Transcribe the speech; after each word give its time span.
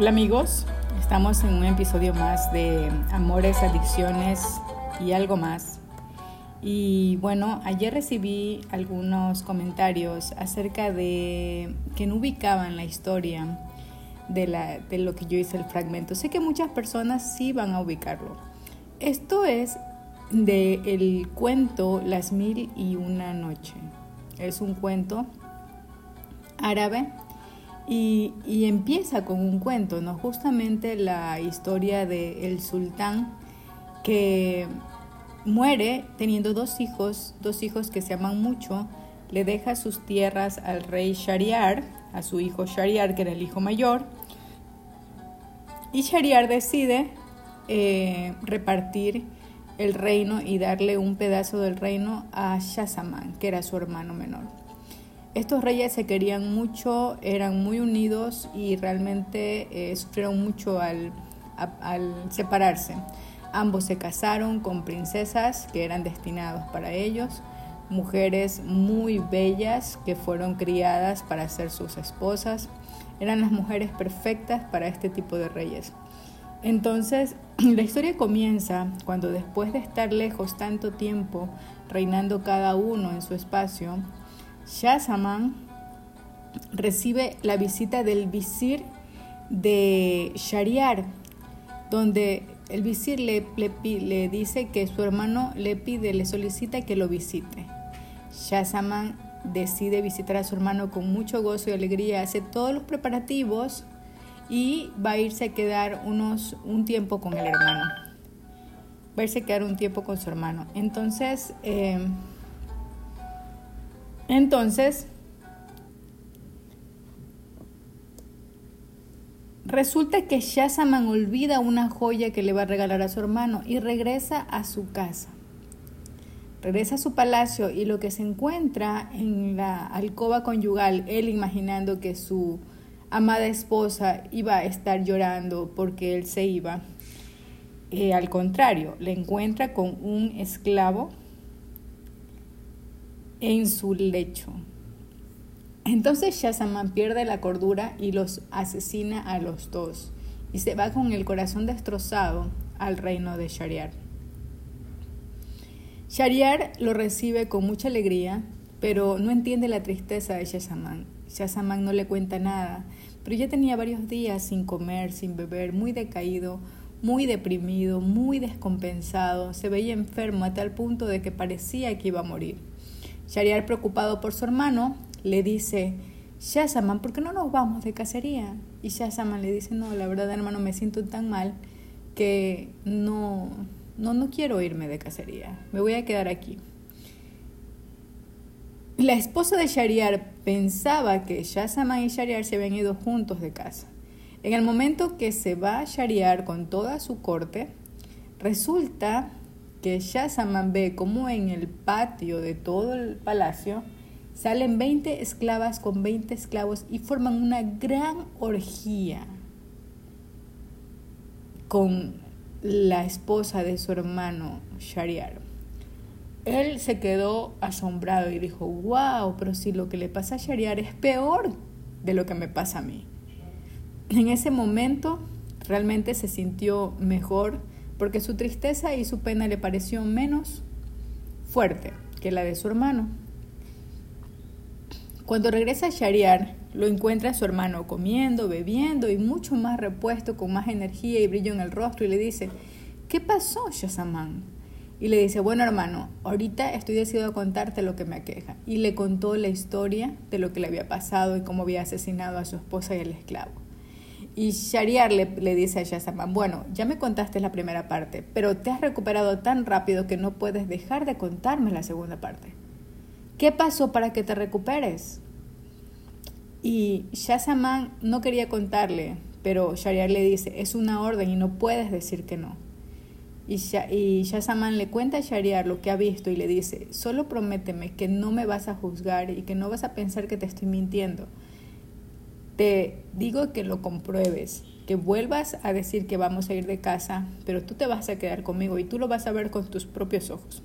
Hola 0.00 0.08
amigos, 0.08 0.64
estamos 0.98 1.44
en 1.44 1.52
un 1.52 1.64
episodio 1.66 2.14
más 2.14 2.50
de 2.54 2.90
Amores, 3.12 3.62
Adicciones 3.62 4.42
y 4.98 5.12
algo 5.12 5.36
más. 5.36 5.78
Y 6.62 7.16
bueno, 7.16 7.60
ayer 7.64 7.92
recibí 7.92 8.62
algunos 8.70 9.42
comentarios 9.42 10.32
acerca 10.38 10.90
de 10.90 11.74
que 11.96 12.06
no 12.06 12.14
ubicaban 12.14 12.76
la 12.76 12.84
historia 12.84 13.58
de, 14.30 14.80
lo 14.98 15.14
que 15.14 15.26
yo 15.26 15.36
hice 15.36 15.58
el 15.58 15.64
fragmento. 15.64 16.14
Sé 16.14 16.30
que 16.30 16.40
muchas 16.40 16.70
personas 16.70 17.36
sí 17.36 17.52
van 17.52 17.74
a 17.74 17.80
ubicarlo. 17.82 18.38
Esto 19.00 19.44
es 19.44 19.76
de 20.30 20.80
el 20.86 21.28
cuento 21.28 22.00
Las 22.02 22.32
mil 22.32 22.70
y 22.74 22.96
una 22.96 23.34
noche. 23.34 23.74
Es 24.38 24.62
un 24.62 24.72
cuento 24.72 25.26
árabe 26.56 27.06
y, 27.90 28.64
empieza 28.66 29.24
con 29.24 29.40
un 29.40 29.58
cuento, 29.58 30.00
¿no? 30.00 30.16
Justamente 30.16 30.94
la 30.94 31.40
historia 31.40 32.06
del 32.06 32.38
el 32.44 32.60
sultán 32.62 33.32
que 34.04 34.68
muere 35.44 36.04
teniendo 36.16 36.54
dos 36.54 36.80
hijos, 36.80 37.34
dos 37.40 37.64
hijos 37.64 37.90
que 37.90 38.00
se 38.00 38.14
aman 38.14 38.40
mucho, 38.40 38.86
le 39.30 39.44
deja 39.44 39.74
sus 39.74 40.06
tierras 40.06 40.58
al 40.58 40.84
rey 40.84 41.14
Shariar, 41.14 41.82
a 42.12 42.22
su 42.22 42.38
hijo 42.38 42.64
Shariar, 42.64 43.16
que 43.16 43.22
era 43.22 43.32
el 43.32 43.42
hijo 43.42 43.60
mayor, 43.60 44.04
y 45.92 46.02
Shariar 46.02 46.46
decide 46.46 47.10
eh, 47.66 48.34
repartir 48.42 49.24
el 49.78 49.94
reino 49.94 50.40
y 50.40 50.58
darle 50.58 50.96
un 50.96 51.16
pedazo 51.16 51.58
del 51.58 51.76
reino 51.76 52.24
a 52.30 52.56
Shazamán, 52.60 53.32
que 53.40 53.48
era 53.48 53.62
su 53.62 53.76
hermano 53.76 54.14
menor. 54.14 54.59
Estos 55.34 55.62
reyes 55.62 55.92
se 55.92 56.06
querían 56.06 56.52
mucho, 56.52 57.16
eran 57.22 57.62
muy 57.62 57.78
unidos 57.78 58.48
y 58.52 58.74
realmente 58.76 59.68
eh, 59.70 59.94
sufrieron 59.94 60.42
mucho 60.42 60.80
al, 60.80 61.12
al 61.80 62.12
separarse. 62.30 62.96
Ambos 63.52 63.84
se 63.84 63.96
casaron 63.96 64.58
con 64.58 64.84
princesas 64.84 65.68
que 65.72 65.84
eran 65.84 66.02
destinados 66.02 66.64
para 66.72 66.92
ellos, 66.92 67.42
mujeres 67.90 68.62
muy 68.64 69.18
bellas 69.18 69.98
que 70.04 70.16
fueron 70.16 70.56
criadas 70.56 71.22
para 71.22 71.48
ser 71.48 71.70
sus 71.70 71.96
esposas. 71.96 72.68
Eran 73.20 73.40
las 73.40 73.52
mujeres 73.52 73.90
perfectas 73.90 74.64
para 74.72 74.88
este 74.88 75.10
tipo 75.10 75.36
de 75.36 75.48
reyes. 75.48 75.92
Entonces, 76.62 77.36
la 77.58 77.82
historia 77.82 78.16
comienza 78.16 78.88
cuando 79.04 79.30
después 79.30 79.72
de 79.72 79.78
estar 79.78 80.12
lejos 80.12 80.56
tanto 80.56 80.90
tiempo, 80.90 81.48
reinando 81.88 82.42
cada 82.42 82.74
uno 82.74 83.10
en 83.10 83.22
su 83.22 83.34
espacio, 83.34 83.98
Shahzaman 84.70 85.54
recibe 86.72 87.36
la 87.42 87.56
visita 87.56 88.04
del 88.04 88.26
visir 88.28 88.84
de 89.50 90.32
Shariar, 90.36 91.04
donde 91.90 92.44
el 92.68 92.82
visir 92.82 93.18
le, 93.18 93.44
le, 93.56 94.28
dice 94.28 94.68
que 94.68 94.86
su 94.86 95.02
hermano 95.02 95.52
le 95.56 95.74
pide, 95.74 96.14
le 96.14 96.24
solicita 96.24 96.82
que 96.82 96.94
lo 96.94 97.08
visite. 97.08 97.66
Shahzaman 98.32 99.18
decide 99.44 100.02
visitar 100.02 100.36
a 100.36 100.44
su 100.44 100.54
hermano 100.54 100.90
con 100.90 101.12
mucho 101.12 101.42
gozo 101.42 101.70
y 101.70 101.72
alegría, 101.72 102.22
hace 102.22 102.40
todos 102.40 102.72
los 102.72 102.84
preparativos 102.84 103.84
y 104.48 104.90
va 105.04 105.12
a 105.12 105.18
irse 105.18 105.46
a 105.46 105.48
quedar 105.54 106.02
unos, 106.04 106.56
un 106.64 106.84
tiempo 106.84 107.20
con 107.20 107.32
el 107.32 107.46
hermano. 107.46 107.90
Va 109.18 109.22
a 109.22 109.22
irse 109.24 109.40
a 109.40 109.44
quedar 109.44 109.64
un 109.64 109.76
tiempo 109.76 110.04
con 110.04 110.16
su 110.16 110.30
hermano. 110.30 110.66
Entonces, 110.74 111.54
eh, 111.64 111.98
entonces, 114.30 115.08
resulta 119.64 120.22
que 120.28 120.38
Shazaman 120.38 121.08
olvida 121.08 121.58
una 121.58 121.90
joya 121.90 122.32
que 122.32 122.44
le 122.44 122.52
va 122.52 122.62
a 122.62 122.64
regalar 122.64 123.02
a 123.02 123.08
su 123.08 123.18
hermano 123.18 123.62
y 123.66 123.80
regresa 123.80 124.40
a 124.42 124.62
su 124.62 124.92
casa. 124.92 125.30
Regresa 126.62 126.94
a 126.94 126.98
su 126.98 127.16
palacio 127.16 127.70
y 127.70 127.86
lo 127.86 127.98
que 127.98 128.12
se 128.12 128.22
encuentra 128.22 129.10
en 129.12 129.56
la 129.56 129.84
alcoba 129.84 130.44
conyugal, 130.44 131.04
él 131.08 131.28
imaginando 131.28 131.98
que 131.98 132.14
su 132.14 132.60
amada 133.10 133.46
esposa 133.46 134.22
iba 134.30 134.58
a 134.58 134.64
estar 134.64 135.02
llorando 135.02 135.72
porque 135.74 136.14
él 136.14 136.24
se 136.24 136.44
iba, 136.44 136.82
eh, 137.90 138.14
al 138.14 138.30
contrario, 138.30 138.94
le 139.00 139.10
encuentra 139.10 139.72
con 139.72 139.98
un 140.00 140.36
esclavo 140.36 141.10
en 143.40 143.66
su 143.66 143.94
lecho. 143.94 144.52
Entonces 145.84 146.40
Shazamán 146.40 146.92
pierde 146.92 147.24
la 147.24 147.40
cordura 147.40 147.96
y 147.98 148.12
los 148.12 148.42
asesina 148.50 149.20
a 149.22 149.38
los 149.38 149.70
dos 149.70 150.12
y 150.52 150.58
se 150.58 150.74
va 150.74 150.92
con 150.92 151.12
el 151.12 151.24
corazón 151.24 151.66
destrozado 151.66 152.50
al 152.78 152.96
reino 152.96 153.36
de 153.36 153.48
Shariar. 153.48 153.90
Shariar 156.08 156.72
lo 156.80 156.92
recibe 156.92 157.48
con 157.48 157.64
mucha 157.64 157.88
alegría, 157.88 158.42
pero 158.80 159.18
no 159.18 159.30
entiende 159.30 159.68
la 159.68 159.82
tristeza 159.82 160.34
de 160.34 160.44
Shazamán. 160.44 161.06
Shazamán 161.28 161.84
no 161.84 161.92
le 161.92 162.06
cuenta 162.06 162.38
nada, 162.38 162.84
pero 163.22 163.36
ya 163.36 163.48
tenía 163.48 163.76
varios 163.76 164.08
días 164.08 164.42
sin 164.42 164.64
comer, 164.64 165.12
sin 165.12 165.36
beber, 165.36 165.72
muy 165.72 165.92
decaído, 165.92 166.60
muy 167.02 167.26
deprimido, 167.26 168.00
muy 168.00 168.40
descompensado, 168.40 169.54
se 169.54 169.68
veía 169.68 169.92
enfermo 169.92 170.44
a 170.44 170.52
tal 170.52 170.72
punto 170.72 171.06
de 171.06 171.22
que 171.22 171.30
parecía 171.30 171.96
que 171.96 172.08
iba 172.08 172.20
a 172.20 172.24
morir. 172.24 172.56
Shariar, 173.30 173.64
preocupado 173.64 174.20
por 174.20 174.32
su 174.32 174.44
hermano, 174.44 174.96
le 175.22 175.44
dice, 175.44 175.94
Shazaman, 176.40 177.00
¿por 177.00 177.12
qué 177.12 177.20
no 177.20 177.32
nos 177.32 177.52
vamos 177.52 177.84
de 177.84 177.92
cacería? 177.92 178.56
Y 178.82 178.88
Shazaman 178.88 179.40
le 179.40 179.52
dice, 179.52 179.72
no, 179.72 179.94
la 179.94 180.08
verdad 180.08 180.28
hermano, 180.30 180.58
me 180.58 180.72
siento 180.72 181.04
tan 181.04 181.30
mal 181.30 181.54
que 182.16 182.70
no, 182.84 183.48
no, 183.96 184.14
no 184.14 184.30
quiero 184.30 184.60
irme 184.60 184.88
de 184.88 184.98
cacería, 184.98 185.64
me 185.70 185.80
voy 185.80 185.94
a 185.94 186.04
quedar 186.04 186.26
aquí. 186.26 186.58
La 188.96 189.12
esposa 189.12 189.56
de 189.56 189.68
Shariar 189.68 190.32
pensaba 190.44 191.24
que 191.24 191.44
Shazaman 191.44 192.00
y 192.02 192.08
Shariar 192.08 192.44
se 192.44 192.56
habían 192.56 192.74
ido 192.74 192.96
juntos 192.96 193.40
de 193.40 193.52
casa. 193.52 193.86
En 194.42 194.54
el 194.54 194.62
momento 194.62 195.16
que 195.16 195.30
se 195.30 195.54
va 195.54 195.78
a 195.78 195.84
Shariar 195.84 196.44
con 196.44 196.66
toda 196.68 196.98
su 196.98 197.22
corte, 197.22 197.68
resulta 198.40 199.30
que 199.82 199.98
Shazamán 200.00 200.72
ve 200.72 200.94
como 200.94 201.28
en 201.28 201.48
el 201.48 201.68
patio 201.68 202.40
de 202.40 202.54
todo 202.54 202.94
el 202.94 203.16
palacio 203.16 203.82
salen 204.34 204.78
20 204.78 205.22
esclavas 205.22 205.80
con 205.80 206.02
20 206.02 206.32
esclavos 206.34 206.86
y 206.90 206.98
forman 206.98 207.42
una 207.42 207.62
gran 207.62 208.26
orgía 208.38 209.26
con 211.68 212.14
la 212.62 213.04
esposa 213.04 213.62
de 213.62 213.78
su 213.78 213.92
hermano 213.92 214.60
Shariar. 214.78 215.40
Él 216.44 216.80
se 216.80 216.98
quedó 216.98 217.54
asombrado 217.60 218.30
y 218.30 218.38
dijo, 218.38 218.66
wow, 218.66 219.36
pero 219.38 219.54
si 219.54 219.72
lo 219.72 219.88
que 219.88 219.96
le 219.96 220.08
pasa 220.08 220.36
a 220.36 220.38
Shariar 220.38 220.78
es 220.78 220.94
peor 220.94 221.52
de 222.02 222.14
lo 222.14 222.26
que 222.26 222.34
me 222.34 222.48
pasa 222.48 222.78
a 222.78 222.82
mí. 222.82 223.04
En 224.08 224.28
ese 224.28 224.50
momento 224.50 225.20
realmente 225.68 226.14
se 226.14 226.28
sintió 226.28 226.94
mejor 226.98 227.60
porque 228.00 228.20
su 228.20 228.34
tristeza 228.34 228.94
y 228.94 229.04
su 229.04 229.18
pena 229.18 229.46
le 229.46 229.58
pareció 229.58 230.02
menos 230.06 230.62
fuerte 231.44 231.92
que 232.18 232.32
la 232.32 232.42
de 232.42 232.54
su 232.54 232.66
hermano. 232.66 233.08
Cuando 235.26 235.50
regresa 235.50 235.88
a 235.88 235.90
Shariar, 235.90 236.54
lo 236.72 236.86
encuentra 236.86 237.28
a 237.28 237.34
su 237.34 237.44
hermano 237.44 237.86
comiendo, 237.86 238.48
bebiendo 238.48 239.10
y 239.10 239.18
mucho 239.18 239.54
más 239.54 239.78
repuesto, 239.78 240.38
con 240.38 240.50
más 240.50 240.68
energía 240.68 241.20
y 241.20 241.26
brillo 241.26 241.52
en 241.52 241.60
el 241.60 241.72
rostro, 241.72 242.06
y 242.06 242.08
le 242.08 242.16
dice, 242.16 242.48
¿qué 243.06 243.20
pasó, 243.20 243.68
Shazaman? 243.70 244.44
Y 244.98 245.08
le 245.08 245.18
dice, 245.18 245.40
bueno 245.40 245.62
hermano, 245.62 246.08
ahorita 246.24 246.72
estoy 246.72 246.94
decidido 246.94 247.28
a 247.28 247.34
contarte 247.34 247.82
lo 247.82 247.96
que 247.96 248.06
me 248.06 248.16
aqueja. 248.16 248.56
Y 248.64 248.78
le 248.78 248.94
contó 248.94 249.36
la 249.36 249.48
historia 249.48 250.16
de 250.30 250.38
lo 250.38 250.54
que 250.54 250.60
le 250.60 250.68
había 250.68 250.88
pasado 250.88 251.36
y 251.36 251.42
cómo 251.42 251.64
había 251.64 251.82
asesinado 251.82 252.38
a 252.38 252.46
su 252.46 252.56
esposa 252.56 252.96
y 252.96 253.00
al 253.00 253.10
esclavo. 253.10 253.52
Y 254.40 254.52
Shariar 254.52 255.12
le, 255.12 255.54
dice 255.54 255.80
a 255.80 255.82
Shazaman, 255.82 256.32
bueno, 256.32 256.64
ya 256.72 256.86
me 256.86 256.96
contaste 256.96 257.40
la 257.40 257.52
primera 257.52 257.88
parte, 257.88 258.24
pero 258.32 258.56
te 258.56 258.70
has 258.70 258.80
recuperado 258.80 259.40
tan 259.40 259.66
rápido 259.66 260.06
que 260.06 260.16
no 260.16 260.30
puedes 260.38 260.66
dejar 260.66 261.04
de 261.04 261.18
contarme 261.18 261.70
la 261.72 261.82
segunda 261.82 262.22
parte. 262.22 262.54
¿Qué 263.36 263.52
pasó 263.52 263.92
para 263.92 264.14
que 264.14 264.22
te 264.22 264.34
recuperes? 264.34 265.20
Y 266.62 267.04
Shazaman 267.12 267.92
no 268.00 268.22
quería 268.22 268.48
contarle, 268.48 269.18
pero 269.42 269.76
Shariar 269.76 270.10
le 270.10 270.24
dice, 270.24 270.58
es 270.62 270.74
una 270.74 271.02
orden 271.02 271.28
y 271.28 271.36
no 271.36 271.58
puedes 271.58 271.90
decir 271.90 272.24
que 272.24 272.38
no. 272.38 272.56
Y, 273.46 273.58
Shazaman 274.22 274.78
le 274.78 274.88
cuenta 274.88 275.18
a 275.18 275.20
Shariar 275.20 275.66
lo 275.66 275.82
que 275.82 275.90
ha 275.90 275.96
visto 275.96 276.30
y 276.30 276.36
le 276.36 276.46
dice, 276.46 276.88
solo 276.92 277.28
prométeme 277.28 277.92
que 277.92 278.08
no 278.08 278.32
me 278.32 278.46
vas 278.46 278.68
a 278.68 278.74
juzgar 278.74 279.28
y 279.28 279.42
que 279.42 279.54
no 279.54 279.68
vas 279.68 279.84
a 279.84 279.92
pensar 279.94 280.28
que 280.28 280.38
te 280.38 280.46
estoy 280.46 280.66
mintiendo 280.66 281.26
te 282.56 283.04
digo 283.12 283.52
que 283.52 283.64
lo 283.64 283.82
compruebes, 283.82 284.64
que 284.86 284.96
vuelvas 284.96 285.56
a 285.62 285.72
decir 285.72 286.06
que 286.06 286.16
vamos 286.16 286.50
a 286.50 286.54
ir 286.54 286.66
de 286.66 286.80
casa, 286.80 287.26
pero 287.46 287.62
tú 287.62 287.74
te 287.74 287.86
vas 287.86 288.08
a 288.08 288.16
quedar 288.16 288.42
conmigo 288.42 288.78
y 288.78 288.84
tú 288.84 288.98
lo 288.98 289.08
vas 289.08 289.26
a 289.26 289.32
ver 289.32 289.50
con 289.50 289.66
tus 289.66 289.86
propios 289.86 290.30
ojos. 290.30 290.62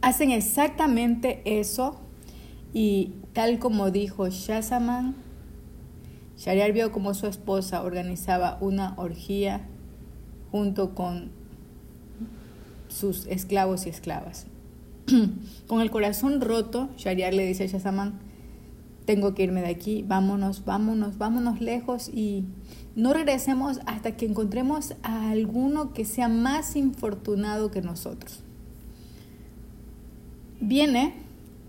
Hacen 0.00 0.30
exactamente 0.30 1.42
eso 1.44 2.00
y 2.72 3.12
tal 3.32 3.58
como 3.58 3.90
dijo 3.90 4.28
Shazaman, 4.28 5.14
Shariar 6.38 6.72
vio 6.72 6.92
como 6.92 7.14
su 7.14 7.26
esposa 7.26 7.82
organizaba 7.82 8.58
una 8.60 8.94
orgía 8.98 9.62
junto 10.50 10.94
con 10.94 11.30
sus 12.88 13.26
esclavos 13.26 13.86
y 13.86 13.90
esclavas. 13.90 14.46
con 15.66 15.80
el 15.80 15.90
corazón 15.90 16.40
roto, 16.40 16.90
Shariar 16.96 17.34
le 17.34 17.46
dice 17.46 17.64
a 17.64 17.66
Shazaman, 17.66 18.25
tengo 19.06 19.34
que 19.34 19.44
irme 19.44 19.62
de 19.62 19.68
aquí, 19.68 20.04
vámonos, 20.06 20.64
vámonos, 20.64 21.16
vámonos 21.16 21.60
lejos 21.60 22.10
y 22.12 22.44
no 22.94 23.12
regresemos 23.12 23.80
hasta 23.86 24.16
que 24.16 24.26
encontremos 24.26 24.94
a 25.02 25.30
alguno 25.30 25.94
que 25.94 26.04
sea 26.04 26.28
más 26.28 26.76
infortunado 26.76 27.70
que 27.70 27.80
nosotros. 27.80 28.42
Viene 30.60 31.14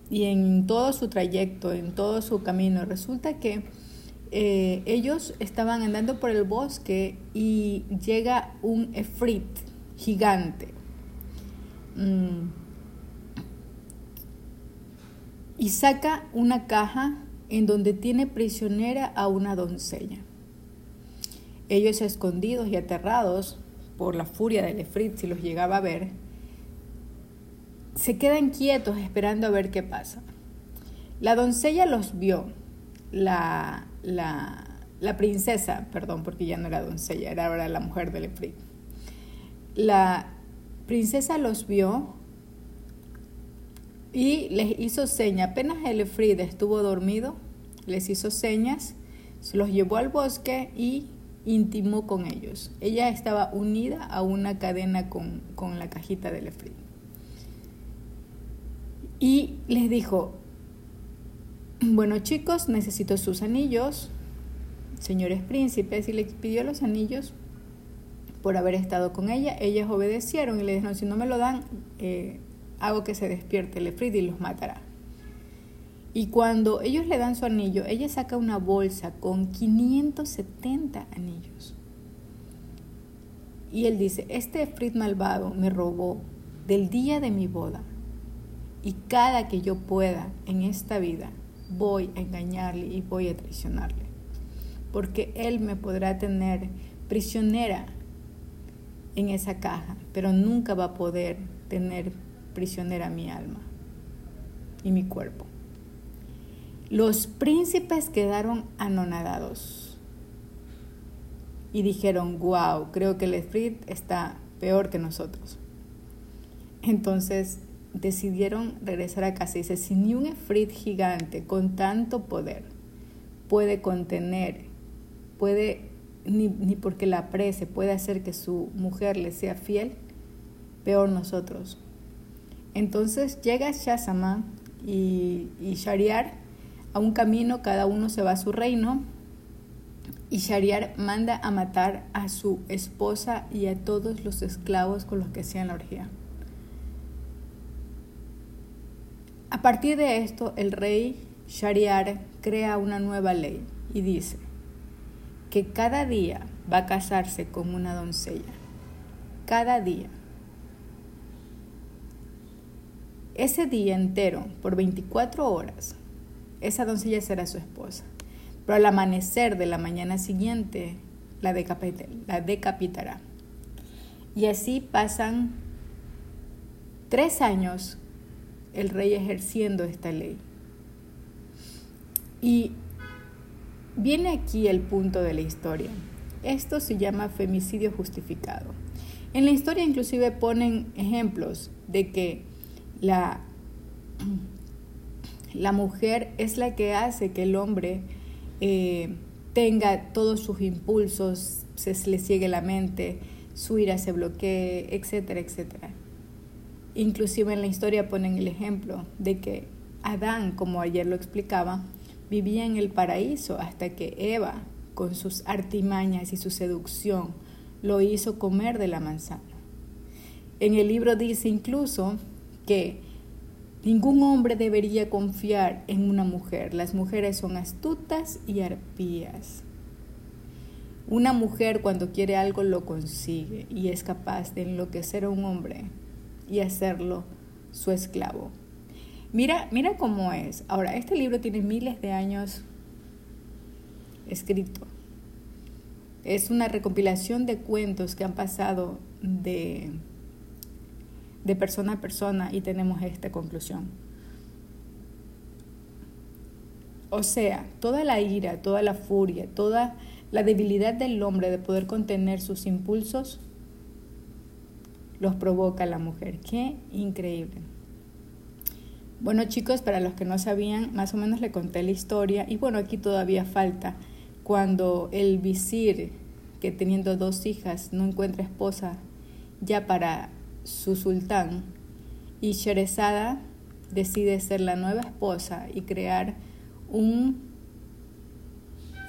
y 0.09 0.23
en 0.23 0.65
todo 0.67 0.91
su 0.93 1.09
trayecto, 1.09 1.71
en 1.71 1.93
todo 1.93 2.21
su 2.21 2.41
camino, 2.41 2.85
resulta 2.85 3.39
que 3.39 3.65
eh, 4.31 4.81
ellos 4.85 5.35
estaban 5.39 5.83
andando 5.83 6.19
por 6.19 6.31
el 6.31 6.43
bosque 6.43 7.17
y 7.33 7.83
llega 8.03 8.55
un 8.61 8.89
efrit 8.93 9.45
gigante. 9.95 10.73
Mm. 11.95 12.49
y 15.57 15.69
saca 15.69 16.25
una 16.33 16.67
caja 16.67 17.17
en 17.49 17.65
donde 17.65 17.93
tiene 17.93 18.27
prisionera 18.27 19.05
a 19.05 19.27
una 19.27 19.55
doncella. 19.55 20.17
Ellos 21.69 22.01
escondidos 22.01 22.67
y 22.67 22.75
aterrados 22.75 23.59
por 23.97 24.15
la 24.15 24.25
furia 24.25 24.63
del 24.63 24.79
Efrit, 24.79 25.17
si 25.17 25.27
los 25.27 25.41
llegaba 25.41 25.77
a 25.77 25.81
ver, 25.81 26.09
se 27.95 28.17
quedan 28.17 28.51
quietos 28.51 28.97
esperando 28.97 29.47
a 29.47 29.49
ver 29.49 29.71
qué 29.71 29.83
pasa. 29.83 30.21
La 31.19 31.35
doncella 31.35 31.85
los 31.85 32.19
vio, 32.19 32.45
la, 33.11 33.87
la, 34.03 34.65
la 34.99 35.17
princesa, 35.17 35.87
perdón, 35.91 36.23
porque 36.23 36.45
ya 36.45 36.57
no 36.57 36.67
era 36.67 36.81
doncella, 36.81 37.31
era 37.31 37.47
ahora 37.47 37.67
la 37.69 37.79
mujer 37.79 38.11
del 38.11 38.25
Efrit. 38.25 38.55
La 39.73 40.27
princesa 40.85 41.37
los 41.37 41.67
vio 41.67 42.16
y 44.17 44.49
les 44.49 44.79
hizo 44.79 45.05
seña. 45.05 45.45
Apenas 45.45 45.77
el 45.85 45.99
Efrid 45.99 46.39
estuvo 46.39 46.81
dormido, 46.81 47.35
les 47.85 48.09
hizo 48.09 48.31
señas, 48.31 48.95
se 49.41 49.57
los 49.57 49.69
llevó 49.69 49.97
al 49.97 50.09
bosque 50.09 50.71
y 50.75 51.05
intimó 51.45 52.07
con 52.07 52.25
ellos. 52.25 52.71
Ella 52.81 53.09
estaba 53.09 53.51
unida 53.53 54.03
a 54.03 54.23
una 54.23 54.57
cadena 54.57 55.07
con, 55.07 55.43
la 55.77 55.91
cajita 55.91 56.31
del 56.31 56.47
Efrid. 56.47 56.71
Y 59.19 59.57
les 59.67 59.87
dijo, 59.87 60.33
bueno 61.81 62.17
chicos, 62.17 62.69
necesito 62.69 63.17
sus 63.17 63.43
anillos, 63.43 64.09
señores 64.99 65.43
príncipes, 65.43 66.09
y 66.09 66.13
le 66.13 66.25
pidió 66.25 66.63
los 66.63 66.81
anillos 66.81 67.35
por 68.41 68.57
haber 68.57 68.73
estado 68.73 69.13
con 69.13 69.29
ella. 69.29 69.55
Ellas 69.59 69.87
obedecieron 69.91 70.59
y 70.59 70.63
le 70.63 70.73
dijeron, 70.73 70.95
si 70.95 71.05
no 71.05 71.17
me 71.17 71.27
lo 71.27 71.37
dan, 71.37 71.65
eh, 71.99 72.39
hago 72.79 73.03
que 73.03 73.15
se 73.15 73.29
despierte 73.29 73.79
el 73.79 73.87
Efrid 73.87 74.13
y 74.13 74.21
los 74.21 74.39
matará. 74.39 74.81
Y 76.13 76.27
cuando 76.27 76.81
ellos 76.81 77.05
le 77.05 77.17
dan 77.17 77.35
su 77.35 77.45
anillo, 77.45 77.83
ella 77.85 78.09
saca 78.09 78.37
una 78.37 78.57
bolsa 78.57 79.11
con 79.19 79.51
570 79.51 81.07
anillos. 81.15 81.75
Y 83.71 83.85
él 83.85 83.99
dice, 83.99 84.25
este 84.29 84.63
Efrid 84.63 84.95
malvado 84.95 85.53
me 85.53 85.69
robó 85.69 86.21
del 86.65 86.89
día 86.89 87.19
de 87.19 87.31
mi 87.31 87.47
boda. 87.47 87.83
Y 88.81 88.93
cada 89.07 89.47
que 89.47 89.61
yo 89.61 89.75
pueda 89.75 90.31
en 90.45 90.63
esta 90.63 90.99
vida, 90.99 91.31
voy 91.69 92.09
a 92.15 92.21
engañarle 92.21 92.87
y 92.87 93.01
voy 93.01 93.27
a 93.27 93.37
traicionarle. 93.37 94.05
Porque 94.91 95.33
él 95.35 95.59
me 95.59 95.75
podrá 95.75 96.17
tener 96.17 96.69
prisionera 97.07 97.85
en 99.15 99.29
esa 99.29 99.59
caja, 99.59 99.97
pero 100.13 100.31
nunca 100.31 100.73
va 100.73 100.85
a 100.85 100.93
poder 100.93 101.37
tener 101.67 102.11
prisionera 102.57 103.11
mi 103.11 103.29
alma 103.29 103.59
y 104.83 104.91
mi 104.91 105.03
cuerpo. 105.03 105.45
Los 106.89 107.27
príncipes 107.27 108.09
quedaron 108.09 108.65
anonadados 108.79 109.99
y 111.71 111.83
dijeron, 111.83 112.39
wow, 112.39 112.91
creo 112.91 113.19
que 113.19 113.25
el 113.25 113.35
Efrit 113.35 113.87
está 113.87 114.39
peor 114.59 114.89
que 114.89 114.97
nosotros. 114.97 115.59
Entonces 116.81 117.59
decidieron 117.93 118.73
regresar 118.83 119.23
a 119.23 119.35
casa 119.35 119.59
y 119.59 119.61
dice, 119.61 119.77
si 119.77 119.93
ni 119.93 120.15
un 120.15 120.25
Efrit 120.25 120.71
gigante 120.71 121.43
con 121.43 121.75
tanto 121.75 122.23
poder 122.23 122.63
puede 123.47 123.83
contener, 123.83 124.65
puede, 125.37 125.91
ni, 126.25 126.47
ni 126.47 126.75
porque 126.75 127.05
la 127.05 127.19
aprecie, 127.19 127.67
puede 127.67 127.91
hacer 127.91 128.23
que 128.23 128.33
su 128.33 128.71
mujer 128.73 129.15
le 129.15 129.31
sea 129.31 129.53
fiel, 129.53 129.93
peor 130.83 131.09
nosotros. 131.09 131.77
Entonces 132.77 133.41
llega 133.41 133.71
Shazama 133.71 134.43
y, 134.85 135.47
y 135.59 135.73
Shariar 135.73 136.33
a 136.93 136.99
un 136.99 137.11
camino, 137.11 137.63
cada 137.63 137.87
uno 137.87 138.07
se 138.07 138.21
va 138.21 138.31
a 138.31 138.37
su 138.37 138.51
reino 138.51 139.01
y 140.29 140.37
Shariar 140.37 140.93
manda 140.95 141.39
a 141.41 141.49
matar 141.49 142.05
a 142.13 142.29
su 142.29 142.59
esposa 142.67 143.47
y 143.51 143.65
a 143.65 143.75
todos 143.75 144.23
los 144.23 144.43
esclavos 144.43 145.05
con 145.05 145.17
los 145.17 145.29
que 145.29 145.39
hacían 145.39 145.69
la 145.69 145.73
orgía. 145.73 146.07
A 149.49 149.63
partir 149.63 149.97
de 149.97 150.19
esto, 150.19 150.53
el 150.55 150.71
rey 150.71 151.19
Shariar 151.47 152.19
crea 152.41 152.77
una 152.77 152.99
nueva 152.99 153.33
ley 153.33 153.65
y 153.91 154.01
dice 154.01 154.37
que 155.49 155.65
cada 155.65 156.05
día 156.05 156.45
va 156.71 156.77
a 156.77 156.85
casarse 156.85 157.47
con 157.47 157.73
una 157.73 157.95
doncella. 157.95 158.53
Cada 159.47 159.81
día. 159.81 160.09
Ese 163.37 163.67
día 163.67 163.95
entero, 163.95 164.47
por 164.63 164.75
24 164.75 165.47
horas, 165.47 165.95
esa 166.59 166.85
doncella 166.85 167.21
será 167.21 167.45
su 167.45 167.59
esposa. 167.59 168.03
Pero 168.65 168.75
al 168.75 168.85
amanecer 168.85 169.59
de 169.59 169.67
la 169.67 169.77
mañana 169.77 170.17
siguiente, 170.17 170.95
la, 171.41 171.53
la 171.53 172.41
decapitará. 172.41 173.21
Y 174.35 174.47
así 174.47 174.81
pasan 174.81 175.51
tres 177.09 177.41
años 177.41 177.99
el 178.73 178.89
rey 178.89 179.13
ejerciendo 179.13 179.83
esta 179.83 180.11
ley. 180.11 180.37
Y 182.41 182.71
viene 183.95 184.29
aquí 184.29 184.67
el 184.67 184.79
punto 184.79 185.21
de 185.21 185.35
la 185.35 185.41
historia. 185.41 185.89
Esto 186.41 186.79
se 186.79 186.97
llama 186.97 187.29
femicidio 187.29 187.91
justificado. 187.91 188.73
En 189.33 189.45
la 189.45 189.51
historia 189.51 189.83
inclusive 189.83 190.31
ponen 190.31 190.87
ejemplos 190.95 191.69
de 191.87 192.11
que 192.11 192.56
la, 193.01 193.41
la 195.53 195.71
mujer 195.71 196.33
es 196.37 196.57
la 196.57 196.75
que 196.75 196.93
hace 196.93 197.31
que 197.31 197.43
el 197.43 197.55
hombre 197.55 198.01
eh, 198.61 199.15
tenga 199.53 200.13
todos 200.13 200.41
sus 200.41 200.61
impulsos, 200.61 201.65
se 201.75 202.09
le 202.09 202.19
ciegue 202.19 202.47
la 202.47 202.61
mente, 202.61 203.19
su 203.53 203.79
ira 203.79 203.97
se 203.97 204.11
bloquee, 204.11 204.95
etcétera, 204.95 205.39
etcétera. 205.39 205.89
Inclusive 206.93 207.53
en 207.53 207.61
la 207.61 207.67
historia 207.67 208.09
ponen 208.09 208.37
el 208.37 208.47
ejemplo 208.47 209.05
de 209.19 209.39
que 209.39 209.67
Adán, 210.03 210.53
como 210.53 210.81
ayer 210.81 211.05
lo 211.05 211.15
explicaba, 211.15 211.83
vivía 212.29 212.65
en 212.65 212.77
el 212.77 212.89
paraíso 212.89 213.59
hasta 213.59 213.89
que 213.89 214.15
Eva, 214.17 214.63
con 214.93 215.15
sus 215.15 215.43
artimañas 215.45 216.33
y 216.33 216.37
su 216.37 216.49
seducción, 216.49 217.33
lo 217.81 218.01
hizo 218.01 218.39
comer 218.39 218.79
de 218.79 218.87
la 218.87 218.99
manzana. 218.99 219.41
En 220.59 220.73
el 220.73 220.87
libro 220.87 221.15
dice 221.15 221.49
incluso 221.49 222.17
que 222.67 222.99
ningún 223.83 224.21
hombre 224.21 224.55
debería 224.55 225.09
confiar 225.09 225.83
en 225.87 226.07
una 226.07 226.23
mujer. 226.23 226.75
Las 226.75 226.93
mujeres 226.93 227.37
son 227.37 227.57
astutas 227.57 228.39
y 228.45 228.59
arpías. 228.59 229.63
Una 231.09 231.33
mujer 231.33 231.81
cuando 231.81 232.11
quiere 232.11 232.35
algo 232.35 232.63
lo 232.63 232.85
consigue 232.85 233.65
y 233.69 233.87
es 233.87 234.03
capaz 234.03 234.53
de 234.53 234.63
enloquecer 234.63 235.23
a 235.23 235.29
un 235.29 235.45
hombre 235.45 235.85
y 236.49 236.59
hacerlo 236.59 237.23
su 237.71 237.91
esclavo. 237.91 238.51
Mira, 239.31 239.69
mira 239.71 239.97
cómo 239.97 240.33
es. 240.33 240.63
Ahora, 240.67 240.95
este 240.95 241.15
libro 241.15 241.39
tiene 241.39 241.61
miles 241.61 242.01
de 242.01 242.11
años 242.11 242.63
escrito. 244.27 244.81
Es 246.25 246.49
una 246.49 246.67
recopilación 246.67 247.45
de 247.45 247.57
cuentos 247.57 248.15
que 248.15 248.25
han 248.25 248.33
pasado 248.33 248.99
de 249.21 249.91
de 251.47 251.55
persona 251.55 251.93
a 251.93 252.01
persona 252.01 252.49
y 252.51 252.61
tenemos 252.61 253.01
esta 253.01 253.31
conclusión. 253.31 253.85
O 257.09 257.23
sea, 257.23 257.65
toda 257.79 258.03
la 258.03 258.19
ira, 258.19 258.61
toda 258.61 258.81
la 258.81 258.93
furia, 258.93 259.47
toda 259.47 259.95
la 260.31 260.43
debilidad 260.43 260.93
del 260.93 261.23
hombre 261.23 261.49
de 261.49 261.57
poder 261.57 261.87
contener 261.87 262.41
sus 262.41 262.65
impulsos, 262.65 263.39
los 265.19 265.35
provoca 265.35 265.85
la 265.85 265.97
mujer. 265.97 266.39
Qué 266.39 266.75
increíble. 266.91 267.61
Bueno 269.19 269.45
chicos, 269.45 269.81
para 269.81 269.99
los 269.99 270.13
que 270.13 270.25
no 270.25 270.37
sabían, 270.37 270.93
más 270.93 271.13
o 271.13 271.17
menos 271.17 271.41
le 271.41 271.49
conté 271.49 271.81
la 271.81 271.91
historia 271.91 272.45
y 272.47 272.57
bueno, 272.57 272.77
aquí 272.77 272.97
todavía 272.97 273.45
falta 273.45 273.95
cuando 274.43 275.09
el 275.11 275.39
visir, 275.39 276.11
que 276.59 276.71
teniendo 276.71 277.17
dos 277.17 277.45
hijas 277.45 277.93
no 277.93 278.05
encuentra 278.05 278.43
esposa 278.43 278.97
ya 279.61 279.87
para 279.87 280.29
su 280.67 280.97
sultán, 280.97 281.63
y 282.41 282.51
Sherezada 282.51 283.41
decide 283.93 284.39
ser 284.41 284.59
la 284.59 284.75
nueva 284.75 284.99
esposa 284.99 285.67
y 285.73 285.81
crear 285.81 286.35
un, 286.89 287.39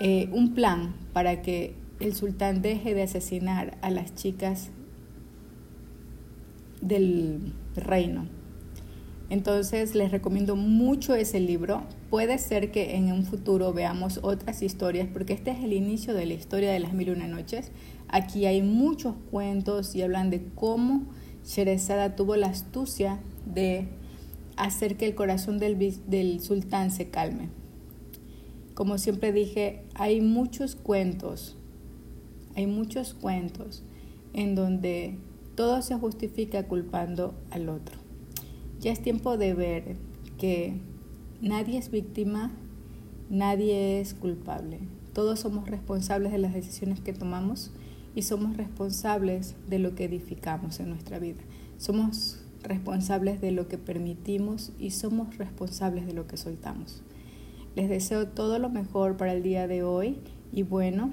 eh, 0.01 0.31
un 0.33 0.55
plan 0.55 0.95
para 1.13 1.43
que 1.43 1.75
el 1.99 2.15
sultán 2.15 2.63
deje 2.63 2.95
de 2.95 3.03
asesinar 3.03 3.77
a 3.83 3.91
las 3.91 4.15
chicas 4.15 4.71
del 6.81 7.53
reino. 7.75 8.27
Entonces 9.29 9.97
les 9.97 10.13
recomiendo 10.13 10.55
mucho 10.55 11.17
ese 11.17 11.41
libro. 11.41 11.83
Puede 12.09 12.39
ser 12.39 12.71
que 12.71 12.95
en 12.95 13.13
un 13.13 13.25
futuro 13.25 13.73
veamos 13.73 14.21
otras 14.23 14.63
historias 14.63 15.09
porque 15.13 15.33
este 15.33 15.51
es 15.51 15.65
el 15.65 15.73
inicio 15.73 16.15
de 16.15 16.25
la 16.25 16.35
historia 16.35 16.73
de 16.73 16.79
las 16.79 16.93
mil 16.93 17.09
y 17.09 17.11
una 17.11 17.27
noches. 17.27 17.73
Aquí 18.07 18.47
hay 18.47 18.63
muchos 18.63 19.17
cuentos 19.33 19.97
y 19.97 20.03
hablan 20.03 20.31
de 20.31 20.45
cómo 20.55 21.09
Sherezada 21.49 22.15
tuvo 22.15 22.37
la 22.37 22.49
astucia 22.49 23.19
de 23.47 23.89
hacer 24.57 24.99
que 24.99 25.07
el 25.07 25.15
corazón 25.15 25.59
del, 25.59 25.79
del 26.07 26.41
sultán 26.41 26.91
se 26.91 27.09
calme. 27.09 27.49
Como 28.75 28.99
siempre 28.99 29.33
dije, 29.33 29.83
hay 29.95 30.21
muchos 30.21 30.77
cuentos, 30.77 31.57
hay 32.55 32.67
muchos 32.67 33.15
cuentos 33.15 33.83
en 34.35 34.55
donde 34.55 35.17
todo 35.55 35.81
se 35.81 35.95
justifica 35.97 36.69
culpando 36.69 37.35
al 37.51 37.71
otro. 37.71 37.97
Ya 38.81 38.93
es 38.93 39.01
tiempo 39.01 39.39
de 39.39 39.55
ver 39.55 39.97
que 40.37 40.75
nadie 41.41 41.79
es 41.79 41.91
víctima, 41.91 42.53
nadie 43.31 44.01
es 44.01 44.13
culpable. 44.13 44.81
Todos 45.15 45.41
somos 45.41 45.67
responsables 45.67 46.31
de 46.31 46.39
las 46.39 46.53
decisiones 46.53 47.01
que 47.01 47.15
tomamos 47.15 47.71
y 48.15 48.23
somos 48.23 48.57
responsables 48.57 49.55
de 49.69 49.79
lo 49.79 49.95
que 49.95 50.05
edificamos 50.05 50.81
en 50.81 50.91
nuestra 50.91 51.19
vida. 51.19 51.43
Somos 51.77 52.41
responsables 52.63 53.41
de 53.41 53.53
lo 53.53 53.69
que 53.69 53.79
permitimos 53.79 54.73
y 54.79 54.91
somos 54.91 55.37
responsables 55.37 56.07
de 56.07 56.13
lo 56.13 56.27
que 56.27 56.37
soltamos. 56.37 57.03
Les 57.77 57.89
deseo 57.89 58.29
todo 58.29 58.59
lo 58.59 58.71
mejor 58.71 59.17
para 59.17 59.33
el 59.33 59.43
día 59.43 59.69
de 59.69 59.83
hoy 59.83 60.19
y 60.53 60.63
bueno, 60.63 61.13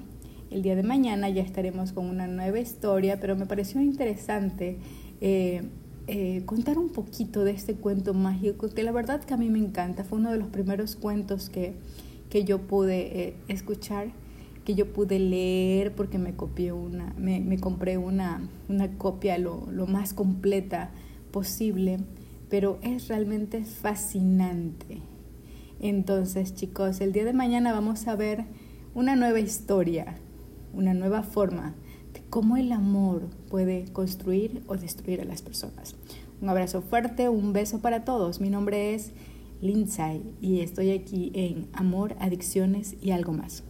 el 0.50 0.62
día 0.62 0.76
de 0.76 0.82
mañana 0.82 1.28
ya 1.28 1.42
estaremos 1.42 1.92
con 1.92 2.06
una 2.06 2.26
nueva 2.26 2.58
historia, 2.58 3.20
pero 3.20 3.36
me 3.36 3.46
pareció 3.46 3.80
interesante 3.80 4.78
eh, 5.20 5.62
eh, 6.08 6.42
contar 6.46 6.78
un 6.78 6.90
poquito 6.90 7.42
de 7.42 7.50
este 7.50 7.74
cuento 7.74 8.14
mágico 8.14 8.68
que 8.68 8.84
la 8.84 8.92
verdad 8.92 9.24
que 9.24 9.34
a 9.34 9.36
mí 9.36 9.50
me 9.50 9.58
encanta. 9.58 10.04
Fue 10.04 10.18
uno 10.18 10.30
de 10.30 10.38
los 10.38 10.48
primeros 10.48 10.94
cuentos 10.94 11.50
que, 11.50 11.74
que 12.30 12.44
yo 12.44 12.60
pude 12.60 13.28
eh, 13.28 13.36
escuchar, 13.48 14.12
que 14.66 14.74
yo 14.74 14.92
pude 14.92 15.18
leer 15.18 15.94
porque 15.94 16.18
me 16.18 16.34
copié 16.34 16.72
una, 16.72 17.14
me, 17.16 17.40
me 17.40 17.58
compré 17.58 17.96
una, 17.96 18.46
una 18.68 18.98
copia 18.98 19.38
lo, 19.38 19.66
lo 19.70 19.86
más 19.86 20.12
completa 20.12 20.90
posible, 21.30 21.98
pero 22.50 22.78
es 22.82 23.08
realmente 23.08 23.64
fascinante. 23.64 25.00
Entonces, 25.80 26.54
chicos, 26.54 27.00
el 27.00 27.12
día 27.12 27.24
de 27.24 27.32
mañana 27.32 27.72
vamos 27.72 28.06
a 28.08 28.16
ver 28.16 28.44
una 28.94 29.16
nueva 29.16 29.40
historia, 29.40 30.16
una 30.74 30.92
nueva 30.92 31.22
forma 31.22 31.74
cómo 32.30 32.56
el 32.56 32.72
amor 32.72 33.28
puede 33.48 33.84
construir 33.92 34.62
o 34.66 34.76
destruir 34.76 35.20
a 35.20 35.24
las 35.24 35.42
personas. 35.42 35.94
Un 36.40 36.48
abrazo 36.48 36.82
fuerte, 36.82 37.28
un 37.28 37.52
beso 37.52 37.80
para 37.80 38.04
todos. 38.04 38.40
Mi 38.40 38.50
nombre 38.50 38.94
es 38.94 39.12
Lindsay 39.60 40.22
y 40.40 40.60
estoy 40.60 40.90
aquí 40.90 41.30
en 41.34 41.68
Amor, 41.72 42.14
Adicciones 42.20 42.96
y 43.00 43.12
algo 43.12 43.32
más. 43.32 43.64